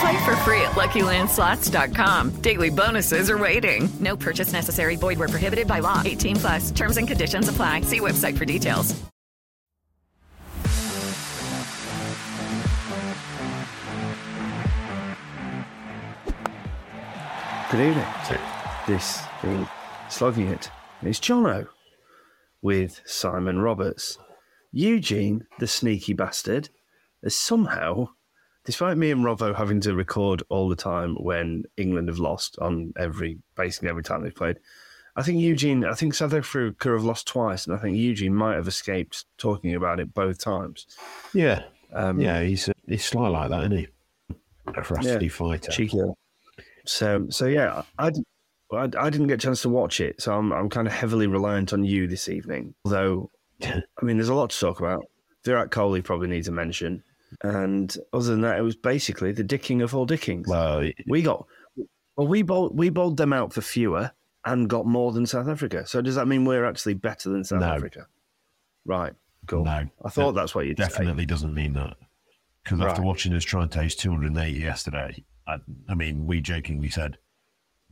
[0.00, 2.42] Play for free at LuckyLandSlots.com.
[2.42, 3.88] Daily bonuses are waiting.
[4.00, 4.96] No purchase necessary.
[4.96, 6.02] Void where prohibited by law.
[6.04, 6.70] 18 plus.
[6.70, 7.82] Terms and conditions apply.
[7.82, 8.94] See website for details.
[17.70, 18.06] Good evening.
[18.86, 19.66] This is
[20.08, 20.70] Slogging It.
[21.02, 21.66] It's Johnno
[22.62, 24.18] with Simon Roberts.
[24.70, 26.68] Eugene, the sneaky bastard,
[27.24, 28.10] has somehow,
[28.66, 32.92] despite me and Robbo having to record all the time when England have lost on
[32.98, 34.58] every, basically every time they've played,
[35.16, 38.56] I think Eugene, I think South Africa have lost twice, and I think Eugene might
[38.56, 40.86] have escaped talking about it both times.
[41.32, 41.62] Yeah,
[41.94, 43.88] Um, yeah, he's he's sly like that, isn't he?
[44.74, 45.70] A rusty Yeah, fighter.
[45.72, 45.98] cheeky.
[46.84, 48.10] So, so yeah, I,
[48.72, 51.26] I, I didn't get a chance to watch it, so I'm I'm kind of heavily
[51.26, 52.74] reliant on you this evening.
[52.84, 53.30] Although,
[53.62, 55.06] I mean, there's a lot to talk about.
[55.44, 57.02] Virat Kohli probably needs a mention,
[57.42, 60.48] and other than that, it was basically the dicking of all dickings.
[60.48, 61.46] Well, we got
[62.16, 64.10] well, we bowled we bowled them out for fewer
[64.44, 65.86] and got more than South Africa.
[65.86, 67.66] So does that mean we're actually better than South No.
[67.74, 68.06] Africa?
[68.84, 69.12] Right.
[69.46, 69.64] Cool.
[69.64, 70.74] No, I thought that that's what say.
[70.74, 71.96] definitely doesn't mean that.
[72.62, 75.58] Because after watching us try and taste 280 yesterday, I,
[75.88, 77.18] I mean, we jokingly said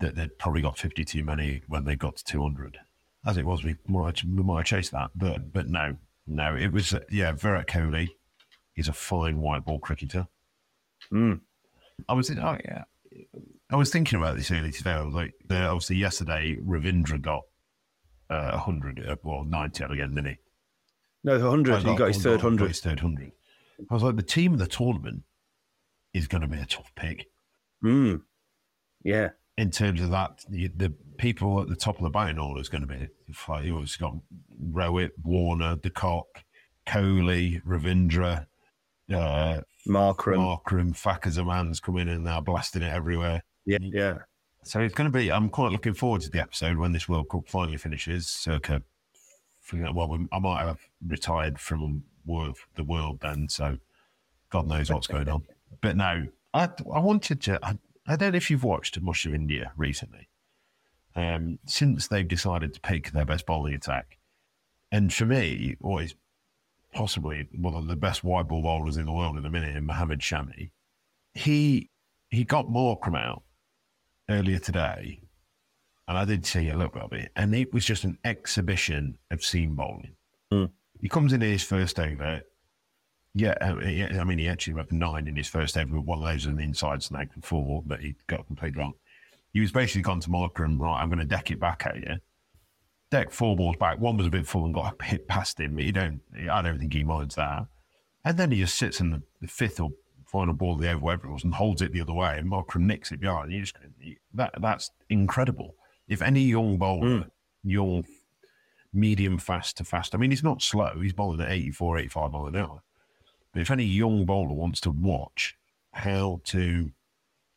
[0.01, 2.79] that they'd probably got 50 too many when they got to 200.
[3.25, 5.97] As it was, we might, we might have chased that, but but no,
[6.27, 7.33] no, it was yeah.
[7.33, 8.09] Virat Kohli
[8.77, 10.27] is a fine white ball cricketer.
[11.13, 11.41] Mm.
[12.09, 12.85] I was oh yeah,
[13.71, 14.91] I was thinking about this earlier today.
[14.93, 17.43] I was like, uh, obviously yesterday Ravindra got
[18.31, 20.37] uh, 100, uh, well 90 again, didn't he?
[21.23, 21.83] No, the hundred.
[21.83, 22.69] He got his third hundred.
[22.69, 23.33] His third hundred.
[23.91, 25.23] I was like, the team of the tournament
[26.13, 27.27] is going to be a tough pick
[27.83, 28.23] Mm.
[29.03, 29.31] Yeah.
[29.59, 30.45] in terms of that.
[30.49, 33.09] The, the people at the top of the batting order is going to be
[33.49, 34.15] like you always got
[34.71, 36.27] Rohit, Warner, De Kock,
[36.87, 38.47] Kohli, Ravindra,
[39.13, 43.43] uh, Markram, Markram, Fakhar Zaman's coming in now, blasting it everywhere.
[43.67, 44.19] Yeah, yeah.
[44.63, 45.31] So it's going to be.
[45.31, 48.27] I'm quite looking forward to the episode when this World Cup finally finishes.
[48.29, 48.83] Circa,
[49.73, 53.79] well, I might have retired from world, the world then, so
[54.51, 55.43] God knows what's going on.
[55.81, 57.59] But no, I, I wanted to.
[57.63, 57.77] I,
[58.07, 60.29] I don't know if you've watched Mush of India recently.
[61.17, 64.19] Um, since they've decided to pick their best bowling attack,
[64.93, 66.15] and for me, is
[66.95, 69.85] possibly one of the best white ball bowlers in the world in a minute, in
[69.85, 70.71] Mohammed Shami,
[71.35, 71.91] he
[72.31, 73.43] he got Markram out
[74.31, 75.21] earlier today,
[76.09, 79.19] and I did see a little bit of it, and it was just an exhibition
[79.31, 80.17] of seam bowling.
[81.01, 82.43] He comes in his first over.
[83.35, 83.75] Yeah, uh,
[84.21, 86.61] I mean, he actually went nine in his first over with one of those an
[86.61, 88.95] inside snag for four, but he got completely wrong.
[89.53, 92.17] He was basically gone to Markram, right, I'm going to deck it back at you.
[93.11, 93.99] Deck four balls back.
[93.99, 96.21] One was a bit full and got hit past him, but you don't,
[96.51, 97.67] I don't think he minds that.
[98.25, 99.91] And then he just sits in the, the fifth or
[100.27, 102.51] final ball of the over, whatever it was, and holds it the other way, and
[102.51, 103.53] Markram nicks it behind.
[103.53, 103.77] You just
[104.35, 105.77] that that's incredible.
[106.09, 107.29] If any young bowler, hmm.
[107.63, 108.05] young,
[108.93, 110.99] medium fast to fast, I mean, he's not slow.
[111.01, 112.83] He's bowling at 84, 85 mile an hour.
[113.53, 115.57] But if any young bowler wants to watch
[115.93, 116.91] how to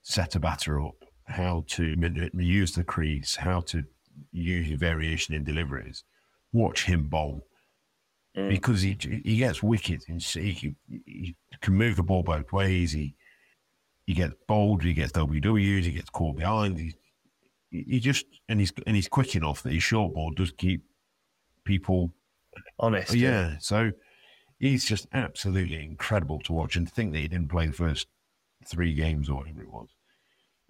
[0.04, 1.96] set a batter up, how to
[2.36, 3.84] use the crease, how to
[4.32, 6.04] use your variation in deliveries,
[6.54, 7.46] watch him bowl
[8.50, 10.76] because he he gets wicked and he, he,
[11.06, 12.92] he can move the ball both ways.
[12.92, 13.16] He
[14.06, 16.78] he gets bowled, he gets WWs, he gets caught behind.
[16.78, 16.94] He,
[17.72, 20.84] he just and he's and he's quick enough that his short ball does keep
[21.66, 22.14] people
[22.80, 23.14] honest.
[23.14, 23.92] Yeah, so
[24.60, 26.76] he's just absolutely incredible to watch.
[26.76, 28.08] And to think that he didn't play the first
[28.66, 29.90] three games or whatever it was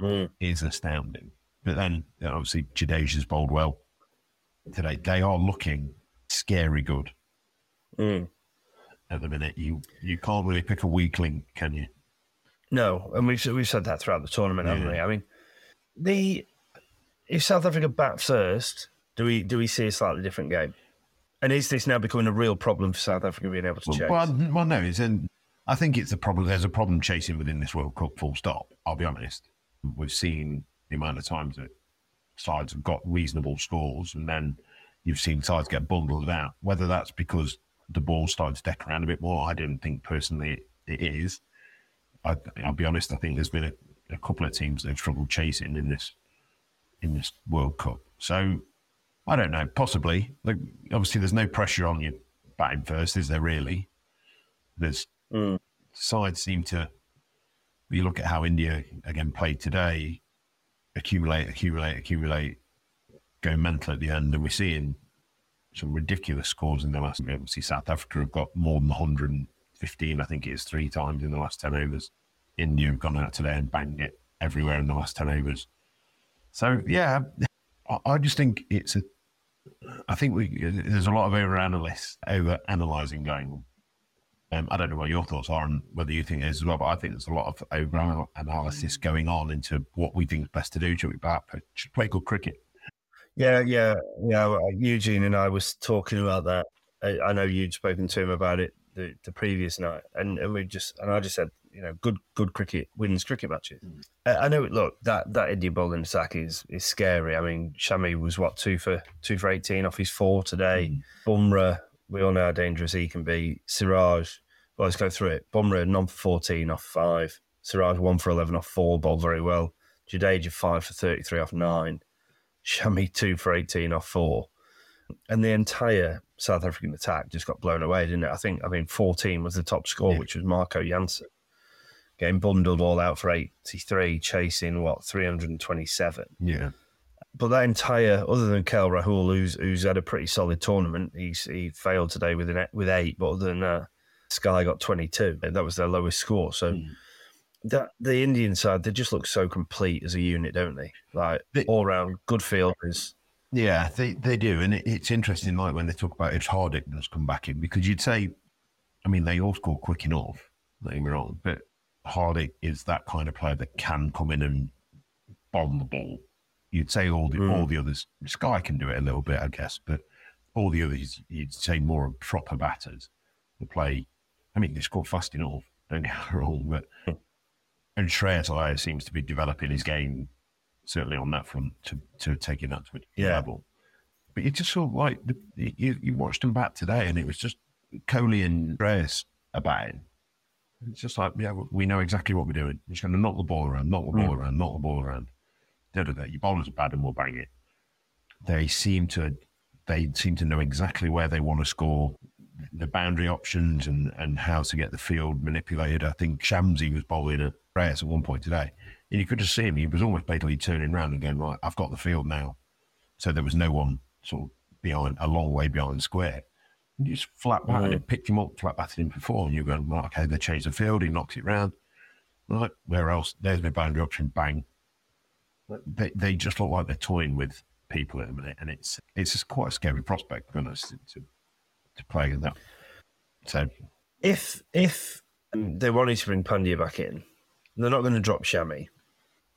[0.01, 0.29] Mm.
[0.39, 1.31] is astounding.
[1.67, 3.79] But then obviously Jadeja's bowled well
[4.73, 4.95] today.
[4.95, 5.93] They are looking
[6.29, 7.09] scary good
[7.99, 8.29] Mm.
[9.09, 9.57] at the minute.
[9.57, 11.87] You you can't really pick a weakling, can you?
[12.71, 14.97] No, and we've we've said that throughout the tournament, haven't we?
[14.97, 15.23] I mean,
[15.97, 16.47] the
[17.27, 18.87] if South Africa bat first,
[19.17, 20.73] do we do we see a slightly different game?
[21.41, 24.09] And is this now becoming a real problem for South Africa being able to chase?
[24.09, 25.27] Well, well, well, no, it's in,
[25.67, 26.47] I think it's a problem.
[26.47, 28.17] There's a problem chasing within this World Cup.
[28.17, 28.67] Full stop.
[28.85, 29.49] I'll be honest.
[29.97, 31.69] We've seen the amount of times that
[32.35, 34.57] sides have got reasonable scores, and then
[35.03, 36.53] you've seen sides get bundled out.
[36.61, 37.57] Whether that's because
[37.89, 41.41] the ball started to deck around a bit more, I don't think personally it is.
[42.23, 43.13] I, I'll be honest.
[43.13, 43.73] I think there's been a,
[44.11, 46.13] a couple of teams that have struggled chasing in this
[47.01, 47.99] in this World Cup.
[48.17, 48.59] So
[49.27, 49.65] I don't know.
[49.65, 50.35] Possibly.
[50.43, 50.57] Like
[50.91, 52.19] obviously, there's no pressure on you
[52.57, 53.41] batting first, is there?
[53.41, 53.89] Really?
[54.77, 55.55] There's hmm.
[55.93, 56.89] sides seem to.
[57.89, 60.21] You look at how India again played today.
[60.97, 62.57] Accumulate, accumulate, accumulate,
[63.41, 64.95] go mental at the end, and we're seeing
[65.75, 67.21] some ridiculous scores in the last.
[67.21, 70.21] Obviously, South Africa have got more than 115.
[70.21, 72.11] I think it is three times in the last 10 overs.
[72.57, 75.67] India have gone out today and banged it everywhere in the last 10 overs.
[76.51, 77.19] So yeah,
[77.89, 79.03] I, I just think it's a.
[80.07, 83.63] I think we there's a lot of over analysis, over analysing going on.
[84.51, 86.65] Um, I don't know what your thoughts are and whether you think it is as
[86.65, 89.01] well, but I think there's a lot of over analysis mm.
[89.01, 90.97] going on into what we think is best to do.
[90.97, 91.43] Should we bat?
[91.73, 92.55] Should play good cricket?
[93.35, 94.47] Yeah, yeah, yeah.
[94.47, 96.65] Uh, Eugene and I was talking about that.
[97.03, 100.53] I, I know you'd spoken to him about it the, the previous night, and, and
[100.53, 103.79] we just and I just said, you know, good good cricket wins cricket matches.
[103.85, 104.01] Mm.
[104.25, 104.61] I, I know.
[104.63, 107.35] Look, that that India bowling attack is is scary.
[107.35, 110.91] I mean, Shami was what two for two for eighteen off his four today.
[110.91, 111.01] Mm.
[111.27, 111.79] Bumrah,
[112.09, 113.61] we all know how dangerous he can be.
[113.65, 114.29] Siraj,
[114.77, 115.47] well, let's go through it.
[115.53, 117.39] Bumrah none for fourteen off five.
[117.61, 119.73] Siraj one for eleven off four, bowled very well.
[120.11, 122.01] Jadeja five for thirty three off nine.
[122.67, 124.49] Shami two for 18 off four.
[125.29, 128.29] And the entire South African attack just got blown away, didn't it?
[128.29, 131.27] I think, I mean, 14 was the top score, which was Marco Jansen.
[132.19, 136.25] Getting bundled all out for 83, chasing what, 327.
[136.39, 136.71] Yeah.
[137.37, 141.43] But that entire, other than KL Rahul, who's who's had a pretty solid tournament, he's
[141.43, 143.17] he failed today with an with eight.
[143.19, 143.87] But other than that,
[144.29, 145.39] Sky got twenty two.
[145.41, 146.51] That was their lowest score.
[146.51, 146.87] So hmm.
[147.65, 150.91] that the Indian side, they just look so complete as a unit, don't they?
[151.13, 153.13] Like all round good fielders.
[153.51, 154.61] Yeah, they, they do.
[154.61, 157.59] And it, it's interesting, like when they talk about if Hardik does come back in,
[157.59, 158.29] because you'd say,
[159.05, 160.49] I mean, they all score quick enough,
[160.83, 161.59] don't get me wrong, but
[162.05, 164.69] Hardik is that kind of player that can come in and
[165.51, 166.19] bomb the ball.
[166.71, 169.47] You'd say all the all the others, Sky can do it a little bit, I
[169.47, 170.01] guess, but
[170.53, 173.09] all the others, you'd say more of proper batters
[173.59, 174.07] that play.
[174.55, 176.85] I mean, they score fast enough, don't get me wrong, but
[177.95, 180.29] and Shreyas seems to be developing his game
[180.85, 183.33] certainly on that front to, to taking that to a Yeah.
[183.35, 183.63] level.
[184.33, 187.37] But you just saw like the, you, you watched them bat today, and it was
[187.37, 187.57] just
[188.07, 190.01] Kohli and Shreyas about batting.
[190.91, 192.79] It's just like yeah, we know exactly what we're doing.
[192.87, 194.37] We're just going to knock the ball around, knock the ball Mm.
[194.37, 195.27] around, knock the ball around.
[195.97, 196.25] Da da da.
[196.25, 197.47] Your bowlers are bad, and we'll bang it.
[198.45, 199.35] They seem to
[199.87, 202.15] they seem to know exactly where they want to score,
[202.71, 206.03] the boundary options, and and how to get the field manipulated.
[206.03, 208.71] I think Shamsi was bowling at Reyes at one point today,
[209.09, 209.75] and you could just see him.
[209.75, 212.57] He was almost basically turning around and going, "Right, I've got the field now."
[213.17, 214.49] So there was no one sort of
[214.83, 216.43] behind, a long way behind square.
[216.99, 217.93] And you just flat batted mm.
[217.93, 220.67] him, picked him up, flat batted him before, and you're going, right, okay, they changed
[220.67, 221.73] the field, he knocks it round.
[222.47, 223.33] Right, where else?
[223.41, 224.63] There's my boundary option, bang.
[225.85, 229.33] They, they just look like they're toying with people at the minute, and it's it's
[229.33, 231.21] just quite a scary prospect, to be honest, to,
[231.97, 232.57] to play with that.
[233.45, 233.69] So,
[234.21, 235.21] If if
[235.53, 237.23] um, they wanted to bring Pandya back in,
[237.75, 238.87] they're not going to drop Shami.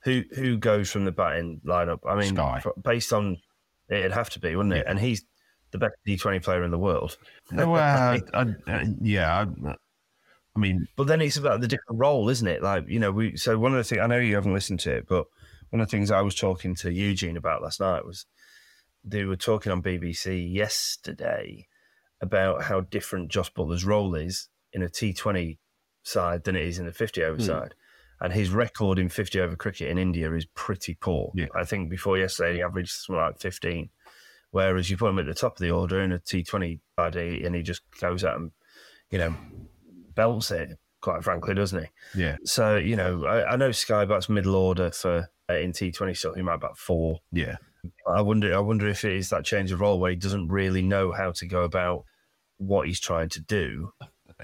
[0.05, 2.01] Who who goes from the batting lineup?
[2.07, 2.63] I mean, Sky.
[2.83, 3.39] based on
[3.89, 4.87] it'd have to be, wouldn't it?
[4.87, 5.25] And he's
[5.71, 7.19] the best T Twenty player in the world.
[7.51, 9.75] no, uh, I, I, yeah, I,
[10.57, 12.63] I mean, But then it's about the different role, isn't it?
[12.63, 14.93] Like, you know, we so one of the things I know you haven't listened to
[14.93, 15.27] it, but
[15.71, 18.27] one of the things I was talking to Eugene about last night was
[19.05, 21.67] they were talking on BBC yesterday
[22.21, 25.59] about how different Jos Buttler's role is in a T Twenty
[26.03, 27.47] side than it is in a fifty over Hmm.
[27.47, 27.75] side.
[28.21, 31.33] And his record in fifty over cricket in India is pretty poor.
[31.35, 31.47] Yeah.
[31.55, 33.91] I think before yesterday he averaged something like fifteen.
[34.51, 37.17] Whereas you put him at the top of the order in a T Twenty side
[37.17, 38.51] and he just goes out and,
[39.11, 39.35] you know,
[40.15, 42.21] belts it, quite frankly, doesn't he?
[42.23, 46.15] yeah, So you know, I, I know Sky bats middle order for in T Twenty,
[46.15, 47.21] so he might bat four.
[47.33, 47.57] yeah,
[48.07, 50.83] I wonder, I wonder if it is that change of role where he doesn't really
[50.83, 52.05] know how to go about
[52.59, 53.93] what he's trying to do.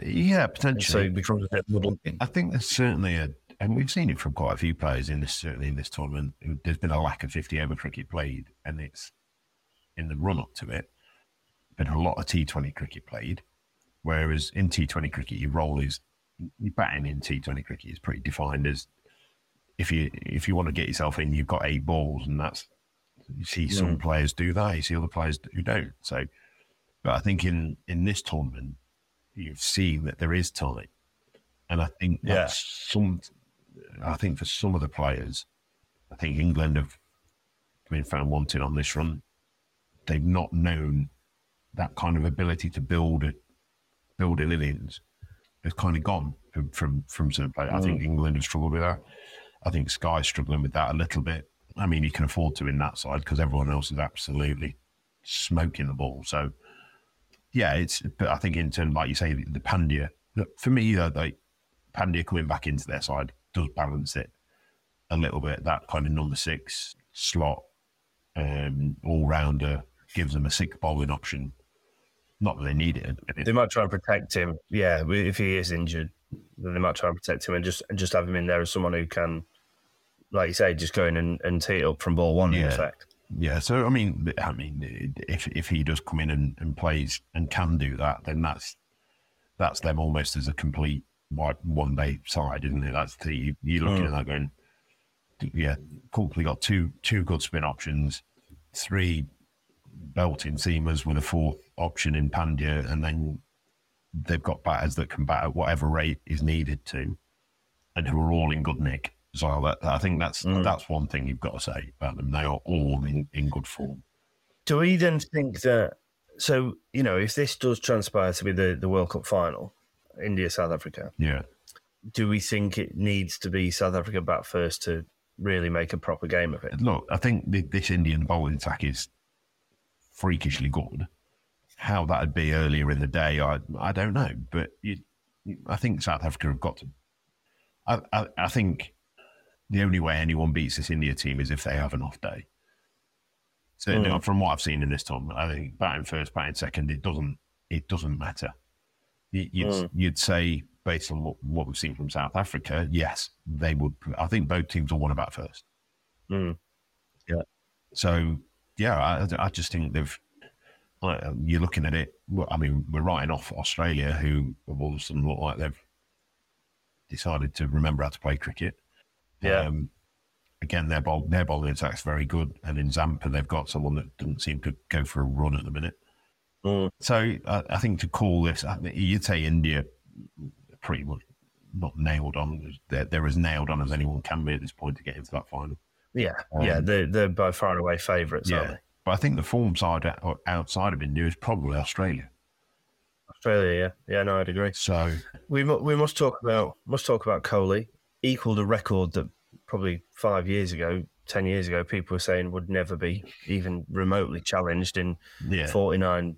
[0.02, 1.06] Yeah, So potentially.
[1.06, 1.98] it becomes a bit muddled.
[2.20, 5.20] I think there's certainly a, and we've seen it from quite a few players in
[5.20, 6.34] this, certainly in this tournament.
[6.64, 9.12] There's been a lack of 50 over cricket played, and it's
[9.96, 10.90] in the run up to it,
[11.76, 13.42] been a lot of T20 cricket played.
[14.02, 16.00] Whereas in T20 cricket, your role is
[16.58, 18.86] your batting in T20 cricket is pretty defined as
[19.78, 22.66] if you if you want to get yourself in, you've got eight balls, and that's
[23.37, 25.92] you see some players do that, you see other players who don't.
[26.00, 26.25] So,
[27.02, 28.76] but I think in in this tournament,
[29.35, 30.88] you've seen that there is time,
[31.68, 32.47] and I think Yeah.
[32.49, 33.21] some.
[34.02, 35.45] I think for some of the players,
[36.11, 36.99] I think England have
[37.90, 39.23] been found wanting on this run.
[40.06, 41.11] They've not known
[41.75, 43.35] that kind of ability to build a,
[44.18, 45.00] build an innings.
[45.62, 47.73] It's kind of gone from from, from certain players.
[47.75, 48.04] I think mm.
[48.04, 49.00] England have struggled with that.
[49.66, 51.50] I think Sky's struggling with that a little bit.
[51.76, 54.76] I mean, you can afford to in that side because everyone else is absolutely
[55.25, 56.23] smoking the ball.
[56.25, 56.52] So,
[57.52, 58.00] yeah, it's.
[58.18, 60.08] But I think in terms, like you say, the, Pandya.
[60.37, 61.37] Look, for me, though, like
[61.94, 64.30] Pandya coming back into their side does balance it
[65.11, 65.64] a little bit.
[65.64, 67.62] That kind of number six slot,
[68.37, 69.82] um, all rounder
[70.14, 71.52] gives them a sick bowling option.
[72.40, 73.18] Not that they need it.
[73.44, 74.58] They might try and protect him.
[74.70, 76.11] Yeah, if he is injured,
[76.58, 78.61] then they might try and protect him and just and just have him in there
[78.61, 79.44] as someone who can,
[80.36, 82.60] like you say, just go in and, and tee it up from ball one in
[82.60, 82.68] Yeah.
[82.68, 83.06] effect.
[83.36, 87.20] Yeah, so I mean, I mean, if if he does come in and, and plays
[87.34, 88.76] and can do that, then that's
[89.58, 91.02] that's them almost as a complete
[91.36, 92.92] like one day side, isn't it?
[92.92, 94.06] That's the you're looking mm.
[94.06, 94.50] at that going,
[95.54, 95.74] yeah,
[96.12, 96.32] cool.
[96.36, 98.22] We got two two good spin options,
[98.72, 99.26] three
[99.92, 103.40] belting seamers with a fourth option in Pandya, and then
[104.14, 107.18] they've got batters that can bat at whatever rate is needed to,
[107.96, 109.15] and who are all in good nick.
[109.36, 110.64] So that, I think that's mm.
[110.64, 112.30] that's one thing you've got to say about them.
[112.30, 114.02] They are all in, in good form.
[114.64, 115.94] Do we then think that?
[116.38, 119.74] So you know, if this does transpire to be the, the World Cup final,
[120.24, 121.42] India South Africa, Yeah.
[122.12, 125.04] do we think it needs to be South Africa bat first to
[125.38, 126.80] really make a proper game of it?
[126.80, 129.08] Look, I think th- this Indian bowling attack is
[130.12, 131.06] freakishly good.
[131.76, 134.96] How that'd be earlier in the day, I I don't know, but you,
[135.66, 136.86] I think South Africa have got to.
[137.86, 138.94] I, I I think
[139.70, 142.46] the only way anyone beats this India team is if they have an off day.
[143.78, 144.18] So hmm.
[144.18, 147.38] from what I've seen in this tournament, I think batting first, batting second, it doesn't
[147.70, 148.52] it doesn't matter.
[149.32, 149.87] You- You'd, hmm.
[149.94, 153.94] you'd say based on what, what we've seen from South Africa, yes, they would.
[154.16, 155.64] I think both teams will want to bat first.
[156.30, 156.52] Hmm.
[157.28, 157.42] Yeah.
[157.92, 158.38] So
[158.78, 160.18] yeah, I, I just think they've.
[161.44, 162.14] You're looking at it.
[162.49, 165.78] I mean, we're writing off Australia, who have all of a sudden look like they've
[167.08, 168.76] decided to remember how to play cricket.
[169.40, 169.60] Yeah.
[169.60, 169.90] Um,
[170.62, 174.16] again, their ball, their bowling attack's very good, and in Zampa they've got someone that
[174.16, 175.94] doesn't seem to go for a run at the minute.
[176.64, 176.90] Mm.
[177.00, 179.84] So I, I think to call this, you'd say India
[180.82, 181.20] pretty much
[181.74, 182.74] not nailed on.
[182.88, 185.30] They're, they're as nailed on as anyone can be at this point to get into
[185.32, 185.76] that final.
[186.14, 188.78] Yeah, yeah, they're, they're by far and away favourites, aren't they?
[189.04, 190.10] But I think the form side
[190.46, 192.30] outside of India is probably Australia.
[193.30, 194.72] Australia, yeah, yeah, no, I'd agree.
[194.72, 195.12] So
[195.48, 197.88] We mu- we must talk about must talk about Kohli.
[198.23, 199.28] Equaled a record that
[199.66, 204.40] probably five years ago, ten years ago, people were saying would never be even remotely
[204.40, 205.16] challenged in
[205.49, 205.66] Yeah.
[205.66, 206.37] 49,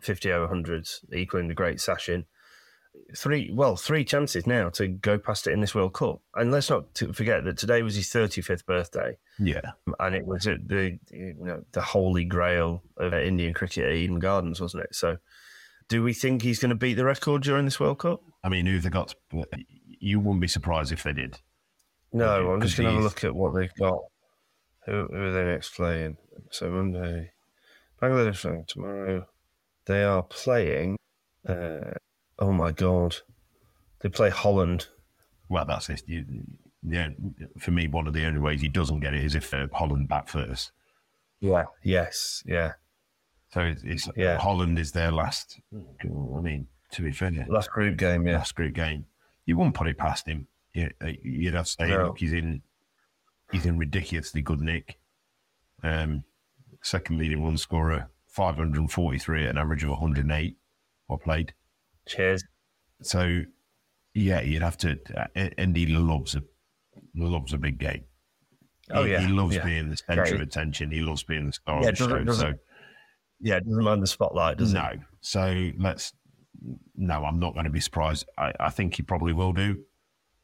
[0.00, 2.24] 50 over hundreds, equaling the great Sachin.
[3.16, 6.20] Three well, three chances now to go past it in this World Cup.
[6.36, 10.44] And let's not forget that today was his thirty fifth birthday, yeah, and it was
[10.44, 14.94] the you know the holy grail of Indian cricket at Eden Gardens, wasn't it?
[14.94, 15.18] So.
[15.86, 18.22] Do we think he's going to beat the record during this World Cup?
[18.42, 19.14] I mean, who they got?
[20.04, 21.38] You wouldn't be surprised if they did.
[22.12, 23.98] No, I'm just going to have a look at what they've got.
[24.86, 26.18] Who, who are they next playing?
[26.50, 27.32] So Monday,
[28.00, 29.26] Bangladesh playing tomorrow.
[29.86, 30.98] They are playing.
[31.48, 31.92] Uh,
[32.38, 33.16] oh my god,
[34.00, 34.88] they play Holland.
[35.48, 36.02] Well, that's it.
[36.06, 36.24] You,
[36.86, 37.08] yeah,
[37.58, 40.08] for me, one of the only ways he doesn't get it is if uh, Holland
[40.08, 40.70] bat first.
[41.40, 41.64] Yeah.
[41.82, 42.42] Yes.
[42.46, 42.72] Yeah.
[43.52, 44.36] So it's, it's Yeah.
[44.38, 45.60] Holland is their last.
[45.72, 48.26] I mean, to be fair, Last group game.
[48.26, 48.36] Yeah.
[48.38, 49.06] last group game.
[49.46, 50.46] You wouldn't put it past him.
[50.72, 52.06] You, uh, you'd have to say, No.
[52.06, 52.62] look, he's in,
[53.52, 54.98] he's in ridiculously good nick.
[55.82, 56.24] Um,
[56.82, 60.56] second leading run scorer, 543 at an average of 108
[61.08, 61.52] or played.
[62.06, 62.42] Cheers.
[63.02, 63.42] So,
[64.14, 64.98] yeah, you'd have to.
[65.16, 66.42] Uh, and he loves a
[67.14, 68.04] loves a big game.
[68.90, 69.64] Oh, He- yeah, he loves yeah.
[69.64, 70.34] being the centre Great.
[70.34, 70.90] of attention.
[70.90, 72.32] He loves being the star Yeah, of the show.
[72.32, 72.52] So
[73.40, 74.76] Yeah, doesn't mind the spotlight, does it?
[74.76, 76.12] no, so let's.
[76.96, 78.26] No, I'm not going to be surprised.
[78.38, 79.82] I, I think he probably will do.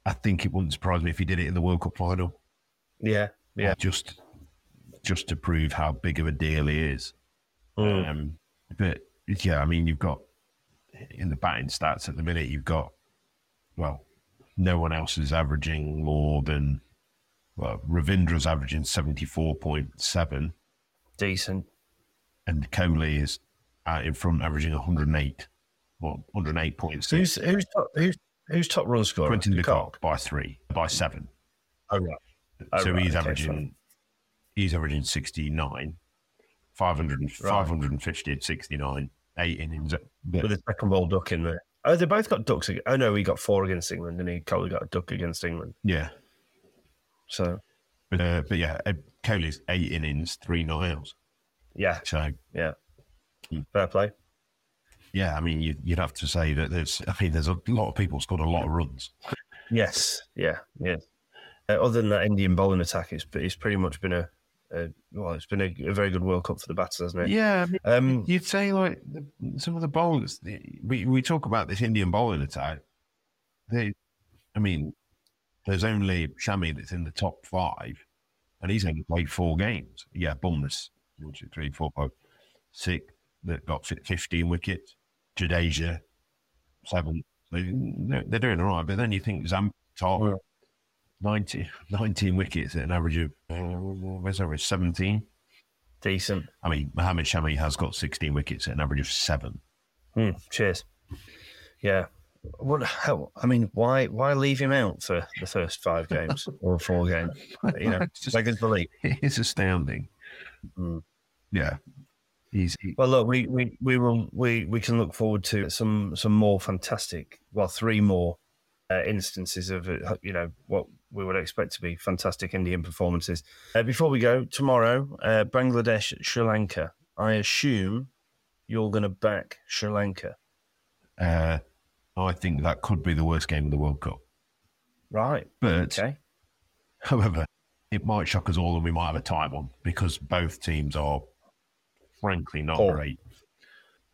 [0.04, 2.40] I think it wouldn't surprise me if he did it in the World Cup final.
[3.00, 3.28] Yeah.
[3.56, 3.74] Yeah.
[3.78, 4.20] just
[5.02, 7.14] just to prove how big of a deal he is.
[7.78, 8.08] Mm.
[8.08, 8.38] Um,
[8.76, 10.20] but yeah, I mean, you've got
[11.10, 12.92] in the batting stats at the minute, you've got
[13.76, 14.04] well,
[14.56, 16.80] no one else is averaging more than
[17.56, 20.52] well, Ravindra's averaging seventy four point seven,
[21.16, 21.66] Decent.
[22.46, 23.38] and Kohli is
[23.86, 25.48] uh, in front averaging one hundred eight,
[26.00, 27.10] well, one hundred and eight points.
[27.10, 28.16] Who's who's top, who's
[28.48, 29.28] who's top run scorer?
[29.28, 29.62] Quinton.
[29.62, 31.28] Kock by three, by seven.
[31.90, 32.18] Oh right.
[32.72, 33.74] Oh, so right, he's okay, averaging fine.
[34.54, 35.94] he's averaging 69
[36.74, 37.50] 500 and, Right.
[37.50, 39.94] 550 at 69 eight innings
[40.30, 41.62] with a second ball duck in there.
[41.84, 42.68] Oh, they both got ducks.
[42.86, 45.74] Oh no, he got four against England, and he Kohli got a duck against England.
[45.82, 46.10] yeah
[47.28, 47.58] So
[48.10, 48.92] but, uh, but yeah uh,
[49.24, 51.14] Kohli's eight innings three not outs
[51.74, 52.72] yeah, so yeah,
[53.72, 54.10] fair play.
[55.12, 57.88] Yeah I mean you, you'd have to say that there's I mean there's a lot
[57.88, 59.10] of people scored a lot of runs
[59.70, 60.96] Yes, yeah, yeah.
[61.68, 64.28] Uh, other than that Indian bowling attack, it's it's pretty much been a,
[64.72, 67.28] a well, it's been a, a very good World Cup for the batters, hasn't it?
[67.28, 69.24] yeah I mean, Um, you'd say like the,
[69.58, 72.80] some of the bowlers the, we, we talk about this Indian bowling attack
[73.70, 73.92] they
[74.56, 74.92] I mean
[75.66, 78.04] there's only Shami that's in the top five
[78.60, 80.04] and he's only played four games.
[80.12, 82.10] Yeah, Bumness, one, two, three, four, five,
[82.72, 83.06] six
[83.44, 84.96] that got 15 wickets.
[85.36, 86.00] Jadeja,
[86.86, 87.22] seven.
[87.52, 90.34] They, they're they're doing all right, but then you think Zam top, Yeah.
[91.22, 94.64] 90, 19 wickets at an average of, uh, where's that, average?
[94.64, 95.22] 17?
[96.02, 96.46] decent.
[96.62, 99.60] I mean, Mohammed Shami has got 16 wickets at an average of seven.
[100.14, 100.84] Hmm, cheers.
[101.82, 102.06] Yeah.
[102.58, 102.82] What?
[102.84, 103.30] How?
[103.36, 104.06] I mean, why?
[104.06, 107.32] Why leave him out for the first five games or four games?
[107.78, 108.88] You know, It's just- beggars belief.
[109.02, 110.08] It's astounding.
[110.78, 111.02] Mm.
[111.52, 111.76] Yeah.
[112.52, 116.32] He, Well, look, we, we, we will we, we can look forward to some some
[116.32, 118.38] more fantastic, well, three more
[118.90, 123.44] uh, instances of uh, you know what we would expect to be fantastic Indian performances.
[123.74, 126.92] Uh, before we go tomorrow, uh, Bangladesh Sri Lanka.
[127.16, 128.08] I assume
[128.66, 130.36] you're going to back Sri Lanka,
[131.20, 131.58] uh,
[132.16, 134.20] I think that could be the worst game of the World Cup.
[135.10, 135.46] right?
[135.60, 136.16] But Okay.
[137.02, 137.46] However,
[137.90, 140.96] it might shock us all and we might have a tight one because both teams
[140.96, 141.22] are
[142.20, 142.94] frankly not Poor.
[142.94, 143.18] great.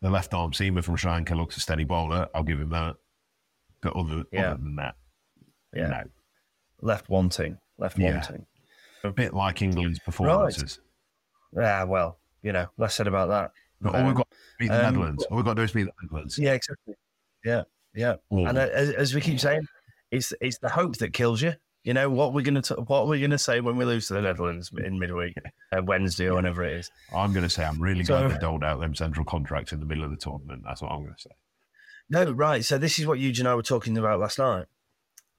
[0.01, 2.27] The left arm seamer from Sri Lanka looks a steady bowler.
[2.35, 2.95] I'll give him that.
[3.81, 4.51] But other, Yeah.
[4.51, 4.95] other than that,
[5.73, 5.87] Yeah.
[5.87, 6.03] no.
[6.81, 7.57] Left wanting.
[7.77, 8.13] Left Yeah.
[8.15, 8.45] wanting.
[9.03, 10.79] A bit like England's performances.
[11.55, 13.51] Yeah, well, you know, less said about that.
[13.79, 15.23] But all we've got to beat the Um, Netherlands.
[15.25, 16.37] All we've got to do is beat the Netherlands.
[16.37, 16.95] Yeah, exactly.
[17.45, 18.15] Yeah, yeah.
[18.29, 19.67] Or- And uh, as, as we keep saying,
[20.11, 21.53] it's it's the hope that kills you.
[21.87, 24.21] You know what we're gonna t- what we're gonna say when we lose to the
[24.21, 25.37] Netherlands in midweek,
[25.71, 26.91] uh, Wednesday or whenever it is.
[27.15, 29.79] I'm going to say I'm really So- glad they doled out them central contracts in
[29.79, 30.63] the middle of the tournament.
[30.65, 31.29] That's what I'm going to say.
[32.09, 32.65] No, right.
[32.65, 34.65] So this is what you and I were talking about last night.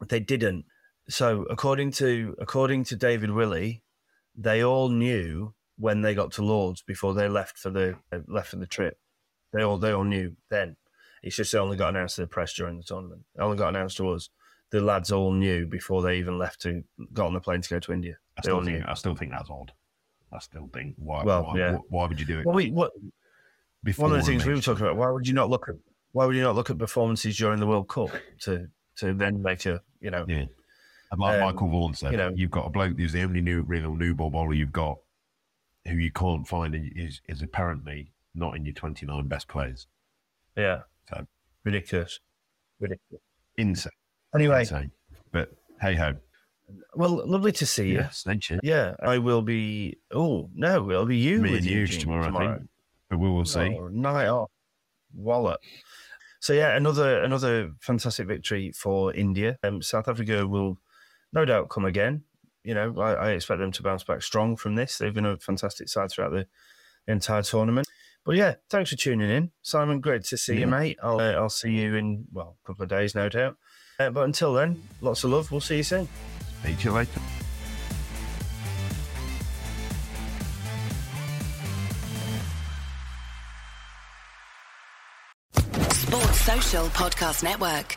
[0.09, 0.65] They didn't.
[1.11, 3.83] So according to according to David Willey,
[4.35, 8.49] they all knew when they got to Lords before they left for the uh, left
[8.49, 8.99] for the trip.
[9.53, 10.77] They all they all knew then.
[11.23, 13.25] It's just they only got announced to the press during the tournament.
[13.37, 14.31] It only got announced to us.
[14.71, 17.81] The lads all knew before they even left to got on the plane to go
[17.81, 18.17] to India.
[18.37, 19.73] I still, think, I still think that's odd.
[20.33, 21.25] I still think why?
[21.25, 21.79] Well, why, yeah.
[21.89, 22.47] why would you do it?
[22.47, 22.93] Well, we, what,
[23.83, 24.97] before one of the things we were talking about.
[24.97, 25.75] Why would you not look at
[26.13, 29.65] why would you not look at performances during the World Cup to to then make
[29.67, 30.45] a you know Yeah.
[31.11, 33.41] And like Um, Michael Vaughan said, you know- you've got a bloke who's the only
[33.41, 34.99] new real new ball bowler you've got
[35.87, 39.87] who you can't find is is apparently not in your 29 best players.
[40.57, 41.27] yeah So
[41.65, 42.21] ridiculous
[42.79, 43.23] ridiculous.
[43.57, 43.93] insane.
[44.35, 44.91] Anyway, Insane.
[45.33, 46.15] But hey ho.
[46.95, 47.95] well, lovely to see you.
[47.95, 48.61] Yes, thank you.
[48.63, 49.99] Yeah, I will be.
[50.13, 51.41] Oh no, it'll be you.
[51.41, 52.69] Me with and you Eugene tomorrow, I think.
[53.09, 53.77] But we will see.
[53.79, 54.51] Oh, night off,
[55.15, 55.61] wallet.
[56.41, 59.59] So yeah, another another fantastic victory for India.
[59.63, 60.79] Um, South Africa will
[61.33, 62.23] no doubt come again.
[62.65, 64.99] You know, I, I expect them to bounce back strong from this.
[64.99, 66.47] They've been a fantastic side throughout the
[67.07, 67.89] entire tournament.
[68.25, 70.01] But yeah, thanks for tuning in, Simon.
[70.01, 70.99] Great to see you, mate.
[71.03, 73.57] I'll uh, I'll see you in well a couple of days, no doubt.
[74.01, 75.51] Uh, but until then, lots of love.
[75.51, 76.09] We'll see you soon.
[76.63, 77.21] Speak to you later.
[85.91, 87.97] Sports Social Podcast Network.